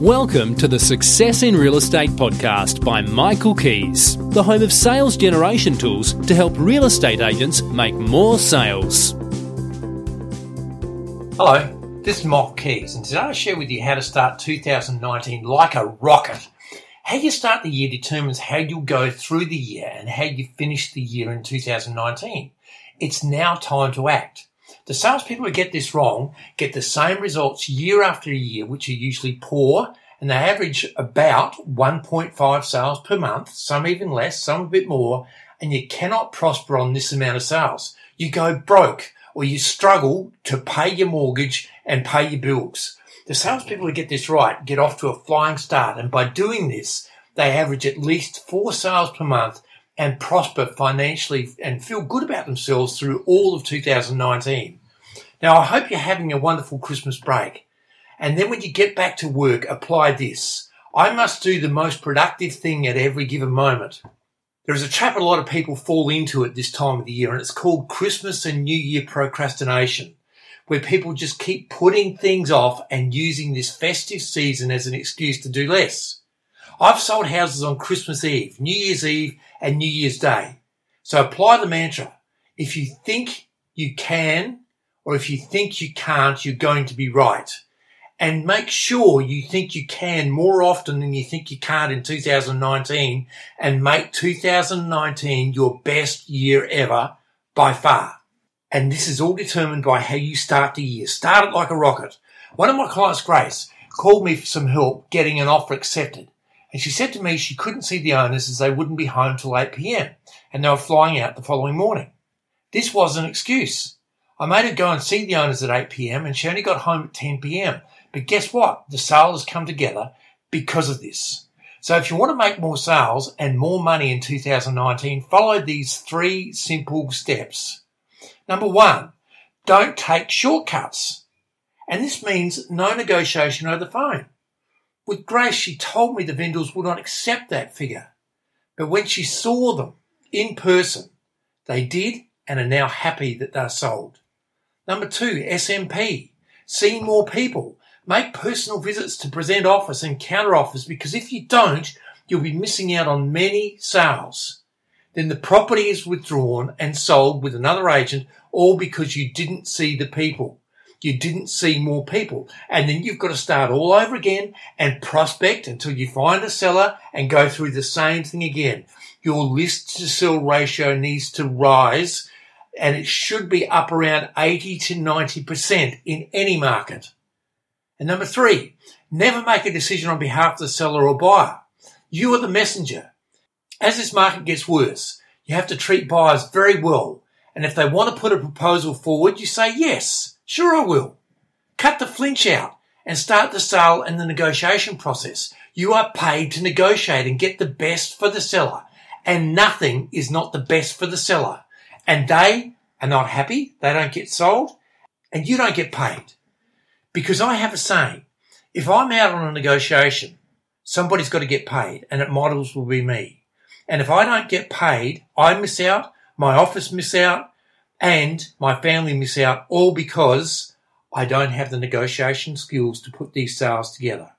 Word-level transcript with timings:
Welcome 0.00 0.54
to 0.54 0.66
the 0.66 0.78
Success 0.78 1.42
in 1.42 1.54
Real 1.54 1.76
Estate 1.76 2.08
podcast 2.08 2.82
by 2.82 3.02
Michael 3.02 3.54
Kies, 3.54 4.16
the 4.32 4.42
home 4.42 4.62
of 4.62 4.72
sales 4.72 5.14
generation 5.14 5.76
tools 5.76 6.14
to 6.26 6.34
help 6.34 6.54
real 6.56 6.86
estate 6.86 7.20
agents 7.20 7.60
make 7.60 7.94
more 7.94 8.38
sales. 8.38 9.10
Hello, 11.36 12.00
this 12.02 12.20
is 12.20 12.24
Michael 12.24 12.54
Kies, 12.54 12.96
and 12.96 13.04
today 13.04 13.18
I 13.18 13.32
share 13.32 13.58
with 13.58 13.68
you 13.68 13.82
how 13.82 13.94
to 13.94 14.00
start 14.00 14.38
2019 14.38 15.44
like 15.44 15.74
a 15.74 15.84
rocket. 15.84 16.48
How 17.02 17.16
you 17.16 17.30
start 17.30 17.62
the 17.62 17.68
year 17.68 17.90
determines 17.90 18.38
how 18.38 18.56
you'll 18.56 18.80
go 18.80 19.10
through 19.10 19.44
the 19.44 19.54
year 19.54 19.92
and 19.94 20.08
how 20.08 20.24
you 20.24 20.48
finish 20.56 20.94
the 20.94 21.02
year 21.02 21.30
in 21.30 21.42
2019. 21.42 22.52
It's 23.00 23.22
now 23.22 23.56
time 23.56 23.92
to 23.92 24.08
act. 24.08 24.46
The 24.90 24.94
salespeople 24.94 25.44
who 25.44 25.52
get 25.52 25.70
this 25.70 25.94
wrong 25.94 26.34
get 26.56 26.72
the 26.72 26.82
same 26.82 27.20
results 27.20 27.68
year 27.68 28.02
after 28.02 28.32
year, 28.32 28.66
which 28.66 28.88
are 28.88 28.92
usually 28.92 29.38
poor, 29.40 29.94
and 30.20 30.28
they 30.28 30.34
average 30.34 30.84
about 30.96 31.54
1.5 31.64 32.64
sales 32.64 33.00
per 33.02 33.16
month, 33.16 33.50
some 33.50 33.86
even 33.86 34.10
less, 34.10 34.42
some 34.42 34.62
a 34.62 34.66
bit 34.66 34.88
more, 34.88 35.28
and 35.60 35.72
you 35.72 35.86
cannot 35.86 36.32
prosper 36.32 36.76
on 36.76 36.92
this 36.92 37.12
amount 37.12 37.36
of 37.36 37.44
sales. 37.44 37.94
You 38.16 38.32
go 38.32 38.58
broke 38.58 39.12
or 39.32 39.44
you 39.44 39.60
struggle 39.60 40.32
to 40.42 40.58
pay 40.58 40.92
your 40.92 41.06
mortgage 41.06 41.68
and 41.86 42.04
pay 42.04 42.28
your 42.28 42.40
bills. 42.40 42.96
The 43.28 43.34
salespeople 43.34 43.86
who 43.86 43.92
get 43.92 44.08
this 44.08 44.28
right 44.28 44.64
get 44.64 44.80
off 44.80 44.98
to 45.02 45.08
a 45.08 45.20
flying 45.20 45.58
start, 45.58 45.98
and 45.98 46.10
by 46.10 46.24
doing 46.24 46.66
this, 46.66 47.08
they 47.36 47.52
average 47.52 47.86
at 47.86 47.96
least 47.96 48.44
four 48.48 48.72
sales 48.72 49.16
per 49.16 49.22
month 49.22 49.62
and 49.96 50.18
prosper 50.18 50.66
financially 50.66 51.50
and 51.62 51.84
feel 51.84 52.02
good 52.02 52.24
about 52.24 52.46
themselves 52.46 52.98
through 52.98 53.22
all 53.24 53.54
of 53.54 53.62
2019. 53.62 54.79
Now, 55.42 55.56
I 55.56 55.64
hope 55.64 55.90
you're 55.90 55.98
having 55.98 56.32
a 56.32 56.38
wonderful 56.38 56.78
Christmas 56.78 57.18
break. 57.18 57.66
And 58.18 58.38
then 58.38 58.50
when 58.50 58.60
you 58.60 58.70
get 58.70 58.94
back 58.94 59.16
to 59.18 59.28
work, 59.28 59.64
apply 59.68 60.12
this. 60.12 60.68
I 60.94 61.12
must 61.12 61.42
do 61.42 61.60
the 61.60 61.68
most 61.68 62.02
productive 62.02 62.54
thing 62.54 62.86
at 62.86 62.96
every 62.96 63.24
given 63.24 63.50
moment. 63.50 64.02
There 64.66 64.74
is 64.74 64.82
a 64.82 64.88
trap 64.88 65.16
a 65.16 65.20
lot 65.20 65.38
of 65.38 65.46
people 65.46 65.76
fall 65.76 66.10
into 66.10 66.44
at 66.44 66.54
this 66.54 66.70
time 66.70 67.00
of 67.00 67.06
the 67.06 67.12
year, 67.12 67.32
and 67.32 67.40
it's 67.40 67.50
called 67.50 67.88
Christmas 67.88 68.44
and 68.44 68.64
New 68.64 68.76
Year 68.76 69.02
procrastination, 69.06 70.14
where 70.66 70.80
people 70.80 71.14
just 71.14 71.38
keep 71.38 71.70
putting 71.70 72.16
things 72.16 72.50
off 72.50 72.82
and 72.90 73.14
using 73.14 73.54
this 73.54 73.74
festive 73.74 74.20
season 74.20 74.70
as 74.70 74.86
an 74.86 74.94
excuse 74.94 75.40
to 75.40 75.48
do 75.48 75.66
less. 75.66 76.20
I've 76.78 77.00
sold 77.00 77.26
houses 77.26 77.62
on 77.62 77.78
Christmas 77.78 78.22
Eve, 78.24 78.60
New 78.60 78.74
Year's 78.74 79.06
Eve, 79.06 79.38
and 79.60 79.78
New 79.78 79.88
Year's 79.88 80.18
Day. 80.18 80.60
So 81.02 81.24
apply 81.24 81.58
the 81.58 81.66
mantra. 81.66 82.12
If 82.56 82.76
you 82.76 82.94
think 83.04 83.48
you 83.74 83.94
can, 83.94 84.60
or 85.04 85.14
if 85.14 85.30
you 85.30 85.38
think 85.38 85.80
you 85.80 85.92
can't, 85.92 86.44
you're 86.44 86.54
going 86.54 86.84
to 86.86 86.94
be 86.94 87.08
right. 87.08 87.50
And 88.18 88.44
make 88.44 88.68
sure 88.68 89.22
you 89.22 89.42
think 89.42 89.74
you 89.74 89.86
can 89.86 90.30
more 90.30 90.62
often 90.62 91.00
than 91.00 91.14
you 91.14 91.24
think 91.24 91.50
you 91.50 91.58
can't 91.58 91.92
in 91.92 92.02
2019 92.02 93.26
and 93.58 93.82
make 93.82 94.12
2019 94.12 95.54
your 95.54 95.80
best 95.82 96.28
year 96.28 96.66
ever 96.70 97.16
by 97.54 97.72
far. 97.72 98.16
And 98.70 98.92
this 98.92 99.08
is 99.08 99.20
all 99.20 99.34
determined 99.34 99.84
by 99.84 100.00
how 100.00 100.16
you 100.16 100.36
start 100.36 100.74
the 100.74 100.82
year. 100.82 101.06
Start 101.06 101.48
it 101.48 101.54
like 101.54 101.70
a 101.70 101.76
rocket. 101.76 102.18
One 102.56 102.68
of 102.68 102.76
my 102.76 102.88
clients, 102.88 103.22
Grace, 103.22 103.70
called 103.96 104.24
me 104.24 104.36
for 104.36 104.46
some 104.46 104.66
help 104.66 105.10
getting 105.10 105.40
an 105.40 105.48
offer 105.48 105.72
accepted. 105.72 106.28
And 106.72 106.80
she 106.80 106.90
said 106.90 107.12
to 107.14 107.22
me 107.22 107.36
she 107.36 107.56
couldn't 107.56 107.82
see 107.82 107.98
the 107.98 108.12
owners 108.12 108.48
as 108.48 108.58
they 108.58 108.70
wouldn't 108.70 108.98
be 108.98 109.06
home 109.06 109.36
till 109.36 109.56
8 109.56 109.72
p.m. 109.72 110.10
and 110.52 110.62
they 110.62 110.68
were 110.68 110.76
flying 110.76 111.18
out 111.18 111.36
the 111.36 111.42
following 111.42 111.76
morning. 111.76 112.12
This 112.72 112.94
was 112.94 113.16
an 113.16 113.24
excuse. 113.24 113.96
I 114.40 114.46
made 114.46 114.64
her 114.64 114.74
go 114.74 114.90
and 114.90 115.02
see 115.02 115.26
the 115.26 115.36
owners 115.36 115.62
at 115.62 115.68
8 115.68 115.90
p.m. 115.90 116.24
and 116.24 116.34
she 116.34 116.48
only 116.48 116.62
got 116.62 116.80
home 116.80 117.04
at 117.04 117.12
10 117.12 117.42
p.m. 117.42 117.82
But 118.10 118.26
guess 118.26 118.54
what? 118.54 118.84
The 118.88 118.96
sale 118.96 119.32
has 119.32 119.44
come 119.44 119.66
together 119.66 120.12
because 120.50 120.88
of 120.88 121.02
this. 121.02 121.46
So 121.82 121.98
if 121.98 122.10
you 122.10 122.16
want 122.16 122.30
to 122.30 122.48
make 122.48 122.58
more 122.58 122.78
sales 122.78 123.34
and 123.38 123.58
more 123.58 123.82
money 123.82 124.10
in 124.10 124.20
2019, 124.20 125.24
follow 125.24 125.60
these 125.60 125.98
three 125.98 126.54
simple 126.54 127.10
steps. 127.10 127.82
Number 128.48 128.66
one, 128.66 129.12
don't 129.66 129.94
take 129.94 130.30
shortcuts. 130.30 131.26
And 131.86 132.02
this 132.02 132.24
means 132.24 132.70
no 132.70 132.94
negotiation 132.94 133.68
over 133.68 133.84
the 133.84 133.90
phone. 133.90 134.26
With 135.06 135.26
Grace, 135.26 135.54
she 135.54 135.76
told 135.76 136.16
me 136.16 136.24
the 136.24 136.32
vendors 136.32 136.74
would 136.74 136.86
not 136.86 136.98
accept 136.98 137.50
that 137.50 137.76
figure. 137.76 138.14
But 138.78 138.88
when 138.88 139.04
she 139.04 139.22
saw 139.22 139.76
them 139.76 139.94
in 140.32 140.54
person, 140.54 141.10
they 141.66 141.84
did 141.84 142.22
and 142.48 142.58
are 142.58 142.66
now 142.66 142.88
happy 142.88 143.34
that 143.34 143.52
they're 143.52 143.68
sold. 143.68 144.20
Number 144.90 145.06
two, 145.06 145.44
SMP. 145.44 146.30
See 146.66 147.00
more 147.00 147.24
people. 147.24 147.78
Make 148.08 148.34
personal 148.34 148.80
visits 148.80 149.16
to 149.18 149.28
present 149.28 149.64
offers 149.64 150.02
and 150.02 150.18
counter 150.18 150.56
offers 150.56 150.84
because 150.84 151.14
if 151.14 151.30
you 151.30 151.46
don't, 151.46 151.96
you'll 152.26 152.40
be 152.40 152.52
missing 152.52 152.92
out 152.96 153.06
on 153.06 153.30
many 153.30 153.76
sales. 153.78 154.62
Then 155.14 155.28
the 155.28 155.36
property 155.36 155.82
is 155.82 156.08
withdrawn 156.08 156.74
and 156.76 156.98
sold 156.98 157.40
with 157.40 157.54
another 157.54 157.88
agent 157.88 158.26
all 158.50 158.76
because 158.76 159.14
you 159.14 159.32
didn't 159.32 159.68
see 159.68 159.96
the 159.96 160.08
people 160.08 160.60
you 161.02 161.18
didn't 161.18 161.48
see 161.48 161.78
more 161.78 162.04
people. 162.04 162.48
And 162.68 162.88
then 162.88 163.02
you've 163.02 163.18
got 163.18 163.28
to 163.28 163.36
start 163.36 163.70
all 163.70 163.92
over 163.92 164.14
again 164.14 164.54
and 164.78 165.00
prospect 165.00 165.66
until 165.66 165.92
you 165.92 166.08
find 166.08 166.44
a 166.44 166.50
seller 166.50 166.98
and 167.12 167.30
go 167.30 167.48
through 167.48 167.70
the 167.70 167.82
same 167.82 168.24
thing 168.24 168.42
again. 168.42 168.84
Your 169.22 169.44
list 169.44 169.96
to 169.96 170.08
sell 170.08 170.38
ratio 170.38 170.96
needs 170.96 171.30
to 171.32 171.48
rise 171.48 172.28
and 172.80 172.96
it 172.96 173.06
should 173.06 173.48
be 173.48 173.68
up 173.68 173.92
around 173.92 174.30
80 174.36 174.78
to 174.78 174.94
90% 174.94 176.00
in 176.06 176.28
any 176.32 176.58
market. 176.58 177.12
And 177.98 178.08
number 178.08 178.24
three, 178.24 178.76
never 179.10 179.42
make 179.42 179.66
a 179.66 179.72
decision 179.72 180.08
on 180.08 180.18
behalf 180.18 180.54
of 180.54 180.60
the 180.60 180.68
seller 180.68 181.06
or 181.06 181.16
buyer. 181.16 181.60
You 182.08 182.34
are 182.34 182.40
the 182.40 182.48
messenger. 182.48 183.12
As 183.80 183.98
this 183.98 184.14
market 184.14 184.46
gets 184.46 184.66
worse, 184.66 185.20
you 185.44 185.54
have 185.54 185.66
to 185.66 185.76
treat 185.76 186.08
buyers 186.08 186.48
very 186.48 186.80
well. 186.80 187.22
And 187.54 187.66
if 187.66 187.74
they 187.74 187.86
want 187.86 188.14
to 188.14 188.20
put 188.20 188.32
a 188.32 188.38
proposal 188.38 188.94
forward, 188.94 189.38
you 189.38 189.46
say 189.46 189.76
yes. 189.76 190.38
Sure, 190.46 190.74
I 190.74 190.84
will. 190.86 191.18
Cut 191.76 191.98
the 191.98 192.06
flinch 192.06 192.46
out 192.46 192.78
and 193.04 193.18
start 193.18 193.52
the 193.52 193.60
sale 193.60 194.02
and 194.02 194.18
the 194.18 194.26
negotiation 194.26 194.96
process. 194.96 195.52
You 195.74 195.92
are 195.92 196.12
paid 196.14 196.52
to 196.52 196.62
negotiate 196.62 197.26
and 197.26 197.38
get 197.38 197.58
the 197.58 197.66
best 197.66 198.18
for 198.18 198.30
the 198.30 198.40
seller. 198.40 198.84
And 199.26 199.54
nothing 199.54 200.08
is 200.12 200.30
not 200.30 200.52
the 200.52 200.58
best 200.58 200.98
for 200.98 201.06
the 201.06 201.18
seller. 201.18 201.64
And 202.10 202.26
they 202.26 202.72
are 203.00 203.06
not 203.06 203.28
happy. 203.28 203.76
They 203.78 203.92
don't 203.92 204.10
get 204.10 204.28
sold 204.28 204.72
and 205.30 205.46
you 205.46 205.56
don't 205.56 205.76
get 205.76 205.92
paid. 205.92 206.24
Because 207.12 207.40
I 207.40 207.54
have 207.54 207.72
a 207.72 207.76
saying, 207.76 208.24
if 208.74 208.88
I'm 208.88 209.12
out 209.12 209.32
on 209.32 209.46
a 209.46 209.52
negotiation, 209.52 210.36
somebody's 210.82 211.28
got 211.28 211.38
to 211.38 211.46
get 211.46 211.66
paid 211.66 212.06
and 212.10 212.20
it 212.20 212.28
models 212.28 212.74
will 212.74 212.84
be 212.84 213.00
me. 213.00 213.44
And 213.86 214.02
if 214.02 214.10
I 214.10 214.24
don't 214.24 214.48
get 214.48 214.68
paid, 214.68 215.24
I 215.36 215.54
miss 215.54 215.78
out, 215.78 216.12
my 216.36 216.56
office 216.56 216.90
miss 216.90 217.14
out, 217.14 217.52
and 218.00 218.44
my 218.58 218.80
family 218.80 219.16
miss 219.16 219.38
out 219.38 219.66
all 219.68 219.92
because 219.92 220.74
I 221.14 221.26
don't 221.26 221.52
have 221.52 221.70
the 221.70 221.78
negotiation 221.78 222.56
skills 222.56 223.00
to 223.02 223.12
put 223.12 223.34
these 223.34 223.56
sales 223.56 223.94
together. 223.94 224.32